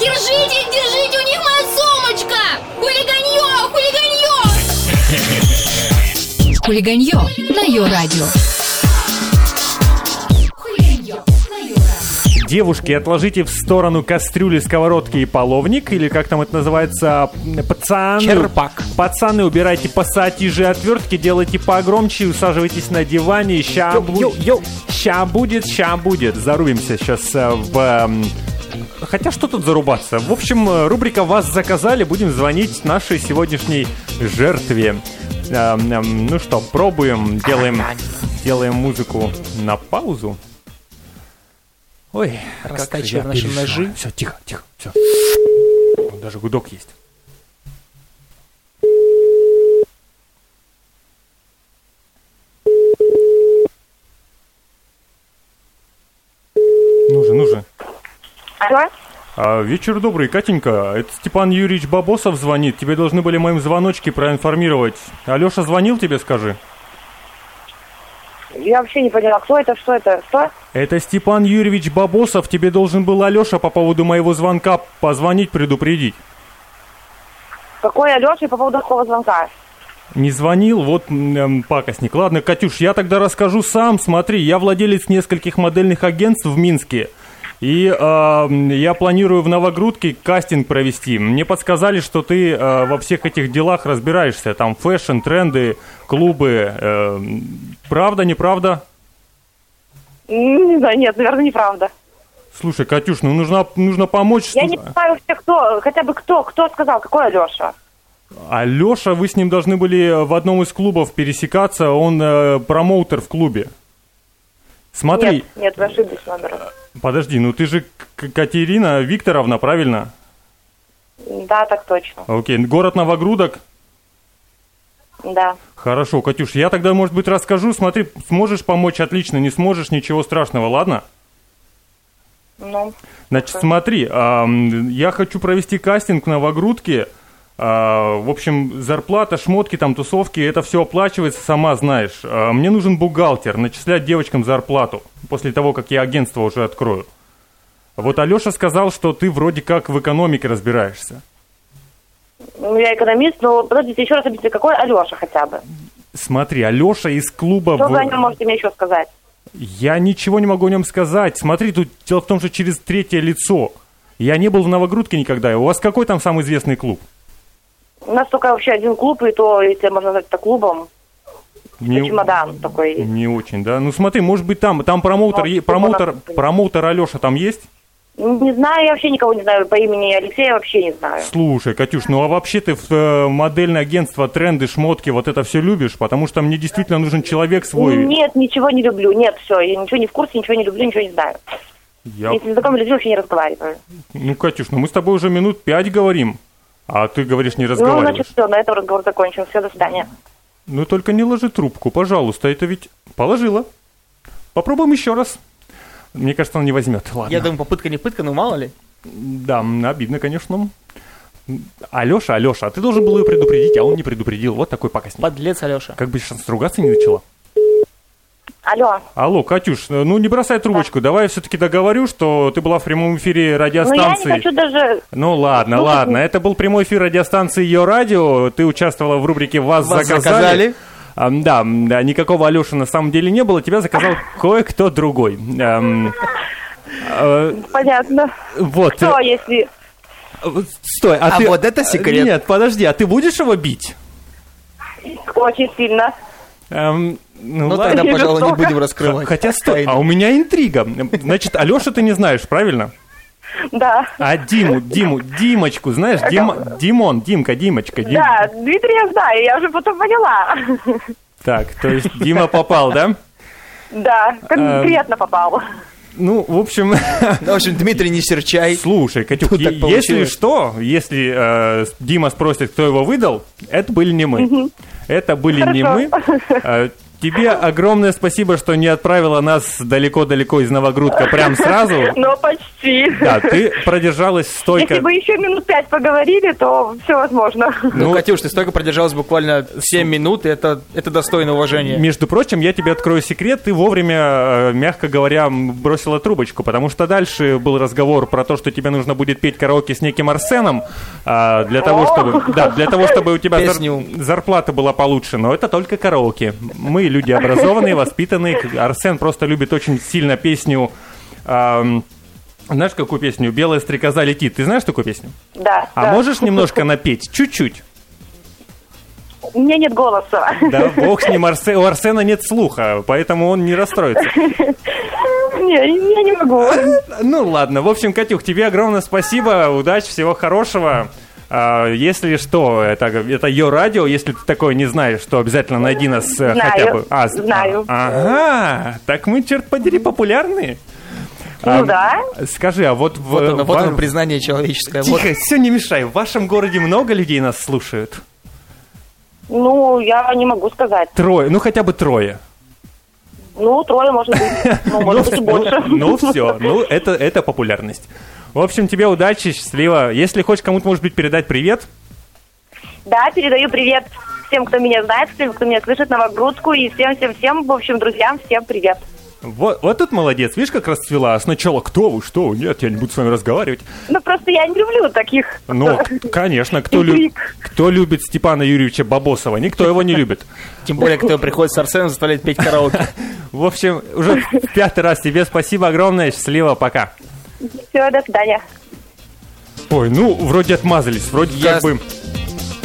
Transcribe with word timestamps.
Держите, 0.00 0.58
держите, 0.72 1.18
у 1.18 1.22
них 1.28 1.40
моя 1.42 1.64
сумочка! 1.76 2.40
Хулиганье, 2.78 3.48
хулиганье! 3.72 4.34
Хулиганье 6.64 7.20
на 7.54 7.62
Йо-Радио. 7.62 8.26
Девушки, 12.48 12.92
отложите 12.92 13.42
в 13.42 13.50
сторону 13.50 14.04
кастрюли, 14.04 14.60
сковородки 14.60 15.16
и 15.16 15.24
половник, 15.24 15.92
или 15.92 16.08
как 16.08 16.28
там 16.28 16.40
это 16.40 16.58
называется, 16.58 17.30
пацаны. 17.68 18.22
Черпак. 18.22 18.82
Пацаны, 18.96 19.44
убирайте 19.44 19.88
пассатижи 19.88 20.64
отвертки, 20.64 21.16
делайте 21.16 21.58
погромче, 21.58 22.26
усаживайтесь 22.26 22.90
на 22.90 23.04
диване, 23.04 23.60
ща, 23.62 23.94
бу- 23.96 24.34
йоу. 24.44 24.62
ща 24.88 25.24
будет, 25.24 25.66
ща 25.66 25.96
будет. 25.96 26.36
Зарубимся 26.36 26.96
сейчас 26.96 27.34
э, 27.34 27.50
в... 27.54 28.08
Хотя 29.00 29.30
что 29.30 29.48
тут 29.48 29.64
зарубаться? 29.64 30.18
В 30.18 30.32
общем, 30.32 30.68
э, 30.68 30.86
рубрика 30.86 31.24
«Вас 31.24 31.52
заказали». 31.52 32.04
Будем 32.04 32.30
звонить 32.30 32.84
нашей 32.84 33.18
сегодняшней 33.18 33.86
жертве. 34.20 35.00
Эм, 35.50 35.92
эм, 35.92 36.26
ну 36.26 36.38
что, 36.38 36.60
пробуем, 36.60 37.38
делаем, 37.40 37.82
делаем 38.44 38.74
музыку 38.74 39.30
на 39.62 39.76
паузу. 39.76 40.36
Ой, 42.12 42.38
Растачиваем 42.62 43.28
наши 43.28 43.48
ножи. 43.48 43.92
Все, 43.96 44.10
тихо, 44.10 44.38
тихо, 44.44 44.62
все. 44.78 44.92
Даже 46.22 46.38
гудок 46.38 46.68
есть. 46.72 46.88
Ну 57.10 57.24
же, 57.24 57.34
ну 57.34 57.46
же. 57.46 57.64
Алло? 58.70 58.88
А, 59.36 59.62
вечер 59.62 60.00
добрый, 60.00 60.28
Катенька. 60.28 60.94
Это 60.96 61.12
Степан 61.12 61.50
Юрьевич 61.50 61.88
Бабосов 61.88 62.36
звонит. 62.36 62.78
Тебе 62.78 62.96
должны 62.96 63.20
были 63.20 63.36
моим 63.36 63.60
звоночки 63.60 64.10
проинформировать. 64.10 64.94
Алеша 65.26 65.62
звонил 65.62 65.98
тебе, 65.98 66.18
скажи? 66.18 66.56
Я 68.54 68.80
вообще 68.80 69.02
не 69.02 69.10
поняла, 69.10 69.40
кто 69.40 69.58
это, 69.58 69.74
что 69.76 69.94
это, 69.94 70.22
что? 70.28 70.50
Это 70.72 71.00
Степан 71.00 71.42
Юрьевич 71.44 71.90
Бабосов. 71.90 72.48
Тебе 72.48 72.70
должен 72.70 73.04
был 73.04 73.22
Алеша 73.22 73.58
по 73.58 73.70
поводу 73.70 74.04
моего 74.04 74.32
звонка 74.32 74.78
позвонить, 75.00 75.50
предупредить. 75.50 76.14
Какой 77.82 78.14
Алеша 78.14 78.36
и 78.40 78.46
по 78.46 78.56
поводу 78.56 78.78
какого 78.78 79.04
звонка? 79.04 79.48
Не 80.14 80.30
звонил, 80.30 80.82
вот 80.84 81.10
эм, 81.10 81.64
пакостник. 81.64 82.14
Ладно, 82.14 82.40
Катюш, 82.40 82.76
я 82.76 82.94
тогда 82.94 83.18
расскажу 83.18 83.62
сам. 83.62 83.98
Смотри, 83.98 84.40
я 84.40 84.58
владелец 84.58 85.08
нескольких 85.08 85.58
модельных 85.58 86.04
агентств 86.04 86.46
в 86.46 86.56
Минске. 86.56 87.10
И 87.64 87.86
э, 87.86 88.48
я 88.74 88.92
планирую 88.92 89.40
в 89.40 89.48
Новогрудке 89.48 90.14
кастинг 90.22 90.66
провести. 90.66 91.18
Мне 91.18 91.46
подсказали, 91.46 92.00
что 92.00 92.20
ты 92.20 92.52
э, 92.52 92.84
во 92.84 92.98
всех 92.98 93.24
этих 93.24 93.50
делах 93.50 93.86
разбираешься. 93.86 94.52
Там 94.52 94.76
fashion, 94.76 95.20
тренды, 95.20 95.78
клубы. 96.06 96.74
Э, 96.78 97.18
правда, 97.88 98.26
неправда? 98.26 98.84
Не 100.28 100.76
знаю, 100.76 100.98
нет, 100.98 101.16
наверное, 101.16 101.44
неправда. 101.44 101.88
Слушай, 102.60 102.84
Катюш, 102.84 103.22
ну 103.22 103.32
нужно, 103.32 103.66
нужно 103.76 104.06
помочь. 104.06 104.50
Я 104.52 104.66
не 104.66 104.76
вообще, 104.76 105.34
кто, 105.34 105.80
хотя 105.80 106.02
бы 106.02 106.12
кто, 106.12 106.42
кто 106.42 106.68
сказал, 106.68 107.00
какой 107.00 107.28
Алеша? 107.28 107.72
Алеша, 108.50 109.14
вы 109.14 109.26
с 109.26 109.36
ним 109.36 109.48
должны 109.48 109.78
были 109.78 110.24
в 110.26 110.34
одном 110.34 110.62
из 110.62 110.70
клубов 110.70 111.14
пересекаться. 111.14 111.88
Он 111.92 112.20
э, 112.20 112.58
промоутер 112.58 113.22
в 113.22 113.28
клубе. 113.28 113.68
Смотри. 114.94 115.38
Нет, 115.38 115.44
нет, 115.56 115.76
вы 115.76 115.84
ошиблись 115.84 116.24
номером. 116.26 116.58
Подожди, 117.02 117.38
ну 117.40 117.52
ты 117.52 117.66
же 117.66 117.84
Катерина 118.16 119.00
Викторовна, 119.00 119.58
правильно? 119.58 120.12
Да, 121.18 121.66
так 121.66 121.84
точно, 121.84 122.24
Окей, 122.26 122.58
город 122.58 122.94
Новогрудок. 122.94 123.58
да. 125.22 125.56
Хорошо, 125.74 126.22
Катюш, 126.22 126.52
я 126.54 126.70
тогда, 126.70 126.94
может 126.94 127.14
быть, 127.14 127.28
расскажу. 127.28 127.74
Смотри, 127.74 128.08
сможешь 128.28 128.64
помочь, 128.64 129.00
отлично, 129.00 129.36
не 129.36 129.50
сможешь, 129.50 129.90
ничего 129.90 130.22
страшного, 130.22 130.66
ладно? 130.66 131.04
Ну, 132.58 132.94
Значит, 133.30 133.56
смотри, 133.60 134.08
ам, 134.10 134.88
я 134.88 135.10
хочу 135.10 135.40
провести 135.40 135.76
кастинг 135.78 136.24
в 136.24 136.28
Новогрудке. 136.28 137.08
А, 137.56 138.16
в 138.18 138.28
общем, 138.30 138.82
зарплата, 138.82 139.36
шмотки, 139.36 139.76
там, 139.76 139.94
тусовки, 139.94 140.40
это 140.40 140.60
все 140.62 140.82
оплачивается, 140.82 141.40
сама 141.40 141.76
знаешь. 141.76 142.20
А, 142.24 142.52
мне 142.52 142.70
нужен 142.70 142.98
бухгалтер, 142.98 143.56
начислять 143.56 144.04
девочкам 144.04 144.44
зарплату 144.44 145.02
после 145.28 145.52
того, 145.52 145.72
как 145.72 145.90
я 145.90 146.00
агентство 146.02 146.40
уже 146.40 146.64
открою. 146.64 147.06
Вот 147.96 148.18
Алеша 148.18 148.50
сказал, 148.50 148.90
что 148.90 149.12
ты 149.12 149.30
вроде 149.30 149.62
как 149.62 149.88
в 149.88 149.98
экономике 150.00 150.48
разбираешься. 150.48 151.22
ну, 152.58 152.76
я 152.76 152.92
экономист, 152.94 153.36
но 153.40 153.62
подождите, 153.62 154.02
еще 154.02 154.14
раз 154.14 154.26
объясните, 154.26 154.50
какой 154.50 154.74
Алеша 154.74 155.14
хотя 155.14 155.46
бы? 155.46 155.60
Смотри, 156.12 156.62
Алеша 156.62 157.10
из 157.10 157.30
клуба... 157.30 157.76
Что 157.76 157.86
в- 157.86 157.90
вы 157.90 157.98
о 158.00 158.04
нем 158.04 158.18
можете 158.20 158.44
мне 158.44 158.54
еще 158.54 158.70
сказать? 158.72 159.08
Я 159.52 159.98
ничего 160.00 160.40
не 160.40 160.46
могу 160.46 160.66
о 160.66 160.70
нем 160.70 160.84
сказать. 160.84 161.38
Смотри, 161.38 161.70
тут 161.70 161.88
дело 162.06 162.20
в 162.20 162.26
том, 162.26 162.40
что 162.40 162.50
через 162.50 162.78
третье 162.78 163.20
лицо. 163.20 163.72
Я 164.18 164.36
не 164.38 164.48
был 164.48 164.62
в 164.64 164.68
Новогрудке 164.68 165.16
никогда. 165.18 165.56
У 165.56 165.64
вас 165.64 165.78
какой 165.78 166.06
там 166.06 166.20
самый 166.20 166.42
известный 166.42 166.74
клуб? 166.76 167.00
У 168.06 168.12
нас 168.12 168.28
только 168.28 168.50
вообще 168.52 168.72
один 168.72 168.96
клуб, 168.96 169.22
и 169.22 169.32
то, 169.32 169.62
если 169.62 169.88
можно 169.88 170.08
назвать 170.08 170.26
это 170.28 170.38
клубом, 170.38 170.88
Не, 171.80 172.06
чемодан 172.06 172.56
такой. 172.58 172.94
не 172.96 173.26
очень, 173.26 173.64
да? 173.64 173.80
Ну 173.80 173.92
смотри, 173.92 174.20
может 174.20 174.46
быть 174.46 174.60
там, 174.60 174.82
там 174.84 175.00
промоутер, 175.02 175.44
Ну, 175.44 175.50
типа 175.50 175.66
промоутер, 175.72 176.06
нас- 176.14 176.34
промоутер 176.36 176.84
Алеша 176.84 177.18
там 177.18 177.34
есть? 177.34 177.62
Не 178.16 178.52
знаю, 178.52 178.84
я 178.84 178.92
вообще 178.92 179.10
никого 179.10 179.34
не 179.34 179.42
знаю 179.42 179.66
по 179.66 179.74
имени 179.74 180.12
Алексея, 180.12 180.52
вообще 180.52 180.84
не 180.84 180.92
знаю. 180.92 181.20
Слушай, 181.32 181.74
Катюш, 181.74 182.04
ну 182.06 182.22
а 182.22 182.28
вообще 182.28 182.60
ты 182.60 182.76
в 182.76 182.88
э, 182.92 183.26
модельное 183.26 183.82
агентство, 183.82 184.28
тренды, 184.28 184.68
шмотки, 184.68 185.10
вот 185.10 185.26
это 185.26 185.42
все 185.42 185.60
любишь? 185.60 185.98
Потому 185.98 186.28
что 186.28 186.40
мне 186.40 186.56
действительно 186.56 186.98
нужен 186.98 187.24
человек 187.24 187.64
свой. 187.64 187.96
Нет, 187.96 188.36
ничего 188.36 188.70
не 188.70 188.82
люблю, 188.82 189.10
нет, 189.10 189.34
все, 189.44 189.58
я 189.58 189.74
ничего 189.74 189.96
не 189.96 190.06
в 190.06 190.12
курсе, 190.12 190.38
ничего 190.38 190.54
не 190.54 190.62
люблю, 190.62 190.84
ничего 190.84 191.02
не 191.02 191.10
знаю. 191.10 191.34
Я... 192.04 192.32
Если 192.32 192.50
с 192.50 192.52
знакомыми 192.52 192.80
людьми 192.80 192.92
вообще 192.92 193.08
не 193.08 193.16
разговариваю. 193.16 193.76
Ну, 194.12 194.34
Катюш, 194.36 194.70
ну 194.70 194.78
мы 194.78 194.86
с 194.86 194.92
тобой 194.92 195.16
уже 195.16 195.28
минут 195.28 195.64
пять 195.64 195.90
говорим, 195.90 196.36
а 196.86 197.08
ты 197.08 197.24
говоришь, 197.24 197.56
не 197.58 197.64
Ну, 197.66 197.72
разговариваешь. 197.72 198.08
значит, 198.16 198.26
все, 198.32 198.46
на 198.48 198.58
этом 198.58 198.74
разговор 198.74 199.02
закончен. 199.04 199.46
Все, 199.46 199.60
до 199.60 199.68
свидания. 199.70 200.08
Ну 200.66 200.84
только 200.86 201.12
не 201.12 201.22
ложи 201.24 201.48
трубку, 201.50 201.90
пожалуйста, 201.90 202.48
это 202.48 202.66
ведь 202.66 202.88
положила. 203.16 203.64
Попробуем 204.54 204.92
еще 204.92 205.14
раз. 205.14 205.38
Мне 206.14 206.32
кажется, 206.34 206.58
он 206.58 206.64
не 206.64 206.72
возьмет. 206.72 207.06
Ладно. 207.12 207.32
Я 207.32 207.40
думаю, 207.40 207.58
попытка 207.58 207.88
не 207.88 207.98
пытка, 207.98 208.22
ну 208.22 208.32
мало 208.34 208.54
ли. 208.54 208.70
Да, 209.04 209.60
обидно, 209.84 210.18
конечно. 210.18 210.68
Алеша, 211.90 212.36
Алеша, 212.36 212.68
а 212.68 212.70
ты 212.70 212.80
должен 212.80 213.04
был 213.04 213.18
ее 213.18 213.24
предупредить, 213.24 213.76
а 213.76 213.84
он 213.84 213.96
не 213.96 214.02
предупредил. 214.02 214.54
Вот 214.54 214.70
такой 214.70 214.88
покосник. 214.90 215.20
Подлец 215.20 215.62
Алеша. 215.62 215.94
Как 215.94 216.08
бы 216.08 216.18
сейчас 216.18 216.48
ругаться 216.48 216.80
не 216.80 216.90
начала. 216.90 217.22
Алло. 218.64 218.98
Алло, 219.14 219.42
Катюш, 219.42 219.90
ну 219.90 220.16
не 220.16 220.26
бросай 220.28 220.58
трубочку. 220.58 221.00
Давай 221.02 221.24
я 221.24 221.28
все-таки 221.28 221.58
договорю, 221.58 222.06
что 222.06 222.50
ты 222.54 222.62
была 222.62 222.78
в 222.78 222.84
прямом 222.84 223.16
эфире 223.16 223.42
Ну, 223.42 223.48
я 223.50 223.52
не 223.52 223.58
радиостанции. 223.58 224.30
хочу 224.30 224.52
даже... 224.52 225.02
Ну 225.10 225.34
ладно, 225.34 225.76
Ну, 225.76 225.84
ладно. 225.84 226.16
Это 226.16 226.40
был 226.40 226.54
прямой 226.54 226.84
эфир 226.84 227.02
радиостанции 227.02 227.62
Ее 227.62 227.84
Радио. 227.84 228.48
Ты 228.50 228.64
участвовала 228.64 229.18
в 229.18 229.26
рубрике 229.26 229.60
Вас, 229.60 229.86
Вас 229.86 230.06
заказали. 230.06 230.22
заказали. 230.34 230.74
А, 231.14 231.28
да, 231.30 231.62
да, 231.64 232.02
никакого 232.02 232.46
Алеши 232.48 232.74
на 232.74 232.86
самом 232.86 233.10
деле 233.10 233.30
не 233.30 233.44
было. 233.44 233.60
Тебя 233.60 233.82
заказал 233.82 234.14
кое-кто 234.40 234.88
другой. 234.88 235.38
Э, 237.10 237.54
Понятно. 237.72 238.30
вот. 238.56 238.94
Что, 238.96 239.18
если... 239.20 239.68
Стой, 240.82 241.18
а, 241.18 241.28
А 241.34 241.38
ты... 241.38 241.48
вот 241.48 241.64
это 241.64 241.84
секрет. 241.84 242.24
Нет, 242.24 242.44
подожди, 242.46 242.84
а 242.84 242.92
ты 242.92 243.06
будешь 243.06 243.38
его 243.38 243.54
бить? 243.56 243.94
Очень 245.34 245.70
сильно. 245.76 246.12
Эм, 246.70 247.18
ну, 247.40 247.68
Ну 247.68 247.74
ладно. 247.76 247.96
тогда, 247.96 248.12
пожалуй, 248.12 248.42
не 248.42 248.52
будем 248.52 248.78
раскрывать. 248.78 249.26
Хотя 249.26 249.52
стой, 249.52 249.84
а 249.84 249.94
у 249.98 250.02
меня 250.02 250.30
интрига. 250.36 250.86
Значит, 251.22 251.56
Алеша 251.56 251.90
ты 251.90 252.02
не 252.02 252.12
знаешь, 252.12 252.42
правильно? 252.48 252.90
Да. 253.70 254.06
А 254.18 254.36
Диму, 254.36 254.80
Диму, 254.80 255.20
Димочку, 255.20 255.92
знаешь, 255.92 256.20
Дима, 256.28 256.76
Димон, 256.80 257.20
Димка, 257.20 257.54
Димочка, 257.54 258.02
Дим. 258.02 258.14
Да, 258.14 258.48
Дмитрия 258.52 259.02
я 259.06 259.12
знаю, 259.12 259.42
я 259.44 259.58
уже 259.58 259.68
потом 259.70 259.96
поняла. 259.98 260.56
Так, 261.44 261.68
то 261.80 261.88
есть 261.88 262.08
Дима 262.18 262.46
попал, 262.48 262.90
да? 262.92 263.14
Да, 263.92 264.30
Эм. 264.30 264.46
конкретно 264.48 265.16
попал. 265.16 265.62
Ну, 266.16 266.44
в 266.48 266.56
общем, 266.58 266.94
Ну, 267.42 267.52
в 267.52 267.56
общем, 267.56 267.76
Дмитрий, 267.76 268.08
не 268.10 268.22
серчай. 268.22 268.74
слушай, 268.76 269.24
Катюк, 269.24 269.52
е- 269.52 269.78
если 269.88 270.24
что, 270.24 270.74
если 270.80 271.32
э, 271.82 271.86
Дима 272.00 272.30
спросит, 272.30 272.72
кто 272.72 272.84
его 272.86 273.04
выдал, 273.04 273.44
это 273.68 273.92
были 273.92 274.10
не 274.12 274.24
мы. 274.26 274.70
Это 275.06 275.36
были 275.36 275.60
не 275.72 275.82
мы. 275.84 276.08
Тебе 277.24 277.52
огромное 277.52 278.12
спасибо, 278.12 278.58
что 278.58 278.74
не 278.74 278.86
отправила 278.86 279.40
нас 279.40 279.80
далеко-далеко 279.80 280.60
из 280.60 280.70
Новогрудка 280.70 281.24
прям 281.24 281.56
сразу. 281.56 281.94
Но 282.16 282.36
почти. 282.36 283.10
Да, 283.18 283.40
ты 283.40 283.72
продержалась 283.86 284.46
стойко. 284.46 284.92
Если 284.92 285.02
бы 285.02 285.10
еще 285.10 285.38
минут 285.38 285.64
пять 285.64 285.88
поговорили, 285.88 286.52
то 286.52 286.94
все 287.02 287.14
возможно. 287.14 287.74
Ну, 287.82 287.90
Ну, 287.94 288.12
Катюш, 288.12 288.42
ты 288.42 288.50
столько 288.50 288.72
продержалась 288.72 289.14
буквально 289.14 289.66
7 289.80 290.06
минут, 290.06 290.44
и 290.44 290.50
это, 290.50 290.82
это 290.92 291.10
достойно 291.10 291.54
уважения. 291.54 291.96
Между 291.96 292.26
прочим, 292.26 292.60
я 292.60 292.74
тебе 292.74 292.92
открою 292.92 293.22
секрет, 293.22 293.62
ты 293.64 293.72
вовремя, 293.72 294.18
э, 294.18 294.72
мягко 294.74 295.08
говоря, 295.08 295.48
бросила 295.48 296.20
трубочку, 296.20 296.62
потому 296.62 296.90
что 296.90 297.06
дальше 297.06 297.58
был 297.58 297.78
разговор 297.78 298.26
про 298.26 298.44
то, 298.44 298.58
что 298.58 298.70
тебе 298.70 298.90
нужно 298.90 299.14
будет 299.14 299.40
петь 299.40 299.56
караоке 299.56 299.94
с 299.94 300.02
неким 300.02 300.28
Арсеном, 300.28 300.82
а, 301.24 301.64
для 301.64 301.80
того, 301.80 302.04
чтобы, 302.04 302.52
да, 302.52 302.68
для 302.68 302.84
того, 302.84 303.06
чтобы 303.06 303.32
у 303.32 303.38
тебя 303.38 303.60
зарплата 304.16 304.74
была 304.74 304.92
получше, 304.92 305.38
но 305.38 305.54
это 305.54 305.68
только 305.68 305.96
караоке. 305.96 306.52
Мы 306.74 307.13
люди 307.14 307.32
образованные, 307.32 307.94
воспитанные, 307.94 308.58
Арсен 308.78 309.18
просто 309.18 309.46
любит 309.46 309.72
очень 309.72 310.00
сильно 310.00 310.36
песню, 310.36 310.90
ам, 311.46 312.04
знаешь, 312.68 312.92
какую 312.94 313.20
песню? 313.20 313.52
«Белая 313.52 313.80
стрекоза 313.80 314.24
летит». 314.24 314.56
Ты 314.56 314.64
знаешь 314.64 314.84
такую 314.84 315.04
песню? 315.04 315.30
Да. 315.54 315.88
А 315.94 316.02
да. 316.06 316.12
можешь 316.12 316.40
немножко 316.40 316.84
напеть? 316.84 317.30
Чуть-чуть. 317.30 317.82
У 319.52 319.60
меня 319.60 319.76
нет 319.76 319.92
голоса. 319.92 320.52
Да, 320.70 320.90
бог 320.96 321.20
с 321.20 321.28
ним, 321.28 321.44
Арсе- 321.44 321.74
у 321.74 321.84
Арсена 321.84 322.20
нет 322.20 322.42
слуха, 322.42 323.04
поэтому 323.06 323.50
он 323.50 323.66
не 323.66 323.74
расстроится. 323.74 324.24
Не, 324.34 325.74
я 325.74 326.22
не 326.22 326.32
могу. 326.32 326.66
Ну 327.22 327.48
ладно, 327.48 327.82
в 327.82 327.88
общем, 327.88 328.12
Катюх, 328.12 328.42
тебе 328.42 328.66
огромное 328.66 329.02
спасибо, 329.02 329.68
удачи, 329.68 330.08
всего 330.08 330.34
хорошего. 330.34 331.08
А, 331.50 331.86
Если 331.92 332.36
что, 332.36 332.82
это, 332.82 333.06
это 333.06 333.46
ее 333.46 333.68
радио, 333.70 334.06
если 334.06 334.32
ты 334.32 334.38
такое 334.46 334.74
не 334.74 334.86
знаешь, 334.86 335.20
то 335.28 335.38
обязательно 335.38 335.78
найди 335.78 336.08
нас 336.08 336.26
э, 336.40 336.52
Знаю, 336.54 336.70
хотя 336.72 336.92
бы. 336.92 337.06
А, 337.10 337.28
знаю. 337.28 337.84
а, 337.88 338.08
Ага, 338.08 338.98
так 339.06 339.26
мы, 339.26 339.42
черт 339.42 339.68
подери, 339.68 339.98
популярные. 339.98 340.78
Ну 341.62 341.72
А, 341.72 341.82
да. 341.84 342.20
Скажи, 342.50 342.84
а 342.84 342.94
вот 342.94 343.16
в... 343.18 343.22
Вот 343.22 343.42
оно, 343.42 343.64
вот 343.64 343.76
в- 343.76 343.80
оно 343.80 343.96
признание 343.96 344.40
человеческое. 344.40 345.02
Вот. 345.02 345.20
Тихо, 345.20 345.34
все, 345.34 345.56
не 345.58 345.70
мешай. 345.70 346.04
В 346.04 346.12
вашем 346.12 346.46
городе 346.46 346.78
много 346.80 347.14
людей 347.14 347.40
нас 347.40 347.58
слушают? 347.58 348.20
Ну, 349.48 350.00
я 350.00 350.32
не 350.34 350.46
могу 350.46 350.70
сказать. 350.70 351.10
Трое, 351.14 351.50
ну 351.50 351.58
хотя 351.60 351.82
бы 351.82 351.92
трое. 351.92 352.38
Ну, 353.56 353.84
трое, 353.84 354.10
может 354.10 354.34
быть. 354.34 354.72
Ну, 354.86 355.02
может 355.02 355.30
быть, 355.30 355.38
и 355.38 355.42
больше. 355.42 355.80
Ну, 355.86 356.16
все, 356.16 356.56
ну 356.58 356.80
это, 356.82 357.12
это 357.12 357.40
популярность. 357.42 358.02
В 358.54 358.60
общем, 358.60 358.86
тебе 358.88 359.06
удачи, 359.06 359.52
счастливо. 359.52 360.12
Если 360.12 360.42
хочешь 360.42 360.62
кому-то, 360.62 360.86
может 360.86 361.02
быть, 361.02 361.14
передать 361.14 361.46
привет, 361.48 361.86
Да, 363.04 363.30
передаю 363.34 363.68
привет 363.68 364.04
всем, 364.48 364.64
кто 364.64 364.78
меня 364.78 365.02
знает, 365.04 365.28
всем, 365.34 365.52
кто 365.52 365.64
меня 365.64 365.80
слышит, 365.80 366.08
Новогрудку, 366.08 366.72
и 366.72 366.88
всем-всем-всем, 366.88 367.64
в 367.64 367.72
общем, 367.72 367.98
друзьям, 367.98 368.38
всем 368.46 368.64
привет. 368.64 368.98
Вот, 369.42 369.82
вот 369.82 369.98
тут 369.98 370.10
молодец, 370.12 370.56
видишь, 370.56 370.70
как 370.70 370.88
расцвела. 370.88 371.34
А 371.34 371.40
Сначала 371.40 371.80
кто 371.80 372.08
вы, 372.08 372.22
что 372.22 372.48
вы, 372.48 372.56
нет, 372.56 372.82
я 372.82 372.88
не 372.88 372.96
буду 372.96 373.12
с 373.12 373.16
вами 373.16 373.28
разговаривать. 373.28 373.80
Ну, 374.08 374.20
просто 374.22 374.50
я 374.50 374.66
не 374.66 374.74
люблю 374.78 375.10
таких. 375.10 375.60
Ну, 375.68 375.98
конечно, 376.32 376.80
кто, 376.80 377.02
лю- 377.02 377.30
кто 377.60 377.90
любит 377.90 378.22
Степана 378.22 378.62
Юрьевича 378.62 379.04
Бабосова? 379.04 379.58
Никто 379.58 379.86
его 379.86 380.02
не 380.02 380.14
любит. 380.14 380.46
Тем 380.86 380.96
более, 380.96 381.18
кто 381.18 381.38
приходит 381.38 381.72
с 381.72 381.78
Арсеном, 381.78 382.08
заставляет 382.08 382.42
петь 382.42 382.56
караоке. 382.56 383.06
В 383.52 383.64
общем, 383.64 384.02
уже 384.14 384.40
в 384.40 384.72
пятый 384.74 385.00
раз 385.00 385.20
тебе 385.20 385.44
спасибо 385.44 385.88
огромное, 385.88 386.30
счастливо, 386.32 386.74
пока. 386.74 387.12
Все, 387.88 388.10
до 388.10 388.22
свидания. 388.22 388.60
Ой, 389.90 390.10
ну, 390.10 390.34
вроде 390.34 390.74
отмазались, 390.74 391.28
вроде 391.30 391.62
как 391.62 391.82
бы... 391.82 392.00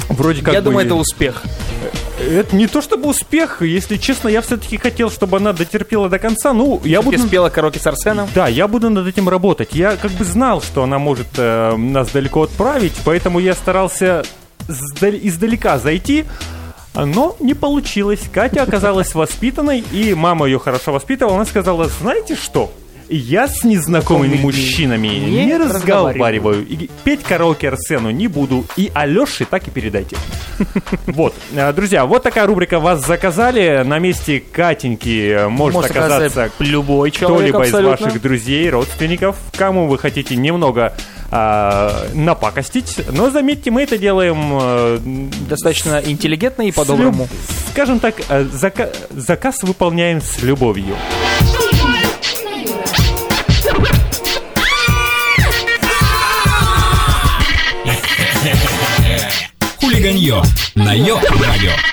Вроде 0.10 0.42
как 0.42 0.54
Я 0.54 0.62
бы... 0.62 0.66
думаю, 0.66 0.86
это 0.86 0.96
успех. 0.96 1.44
Это 2.20 2.56
не 2.56 2.68
то 2.68 2.82
чтобы 2.82 3.08
успех, 3.10 3.62
если 3.62 3.96
честно, 3.96 4.28
я 4.28 4.42
все-таки 4.42 4.78
хотел, 4.78 5.10
чтобы 5.10 5.38
она 5.38 5.54
дотерпела 5.54 6.10
до 6.10 6.20
конца. 6.20 6.52
Ну, 6.52 6.82
я 6.84 7.02
буду... 7.02 7.18
спела 7.18 7.50
караоке 7.50 7.80
с 7.80 7.88
Арсеном. 7.88 8.28
Да, 8.36 8.48
я 8.48 8.68
буду 8.68 8.90
над 8.90 9.08
этим 9.08 9.30
работать. 9.30 9.70
Я 9.74 9.96
как 9.96 10.12
бы 10.12 10.26
знал, 10.26 10.62
что 10.62 10.84
она 10.84 11.00
может 11.00 11.28
э, 11.38 11.76
нас 11.78 12.10
далеко 12.10 12.44
отправить, 12.44 12.94
поэтому 13.06 13.40
я 13.40 13.54
старался 13.54 14.24
сдаль- 14.68 15.20
издалека 15.22 15.80
зайти, 15.80 16.26
но 16.94 17.38
не 17.40 17.54
получилось. 17.54 18.22
Катя 18.34 18.64
оказалась 18.64 19.16
воспитанной, 19.16 19.80
и 19.80 20.14
мама 20.14 20.48
ее 20.48 20.60
хорошо 20.60 20.92
воспитывала. 20.92 21.36
Она 21.36 21.46
сказала, 21.46 21.88
знаете 21.88 22.36
что? 22.36 22.74
Я 23.10 23.48
с 23.48 23.64
незнакомыми 23.64 24.36
мужчинами 24.38 25.08
не 25.08 25.46
не 25.46 25.58
разговариваю. 25.58 26.66
И 26.66 26.90
петь 27.04 27.24
караоке 27.24 27.70
Арсену 27.70 28.12
не 28.12 28.28
буду. 28.28 28.66
И 28.78 28.92
Алёше 28.94 29.46
так 29.46 29.68
и 29.68 29.72
передайте. 29.72 30.16
Вот. 31.08 31.34
Э, 31.56 31.72
Друзья, 31.74 32.06
вот 32.06 32.22
такая 32.24 32.46
рубрика 32.46 32.80
«Вас 32.80 33.06
заказали». 33.06 33.82
На 33.86 33.98
месте 34.00 34.40
Катеньки 34.40 35.32
э, 35.32 35.48
может 35.48 35.86
оказаться 35.86 36.52
любой 36.60 37.12
человек 37.12 37.56
кто-либо 37.56 37.66
из 37.66 37.86
ваших 38.02 38.22
друзей, 38.22 38.70
родственников, 38.70 39.38
кому 39.56 39.88
вы 39.88 39.98
хотите 39.98 40.36
немного 40.36 40.94
а, 41.32 42.08
напакостить. 42.14 42.98
Но 43.12 43.30
заметьте, 43.30 43.72
мы 43.72 43.84
это 43.84 43.98
делаем, 43.98 44.38
э, 44.62 45.00
Достаточно 45.48 46.02
интеллигентно 46.06 46.64
и 46.64 46.72
по-доброму. 46.72 47.24
люб- 47.24 47.30
Скажем 47.72 48.00
так, 48.00 48.16
э, 48.30 48.44
зака- 48.46 48.92
заказ 49.12 49.64
выполняем 49.64 50.22
с 50.22 50.42
любовью. 50.42 50.96
Хулиганье 60.00 60.42
на 60.76 60.94
Йо-Радио. 60.94 61.89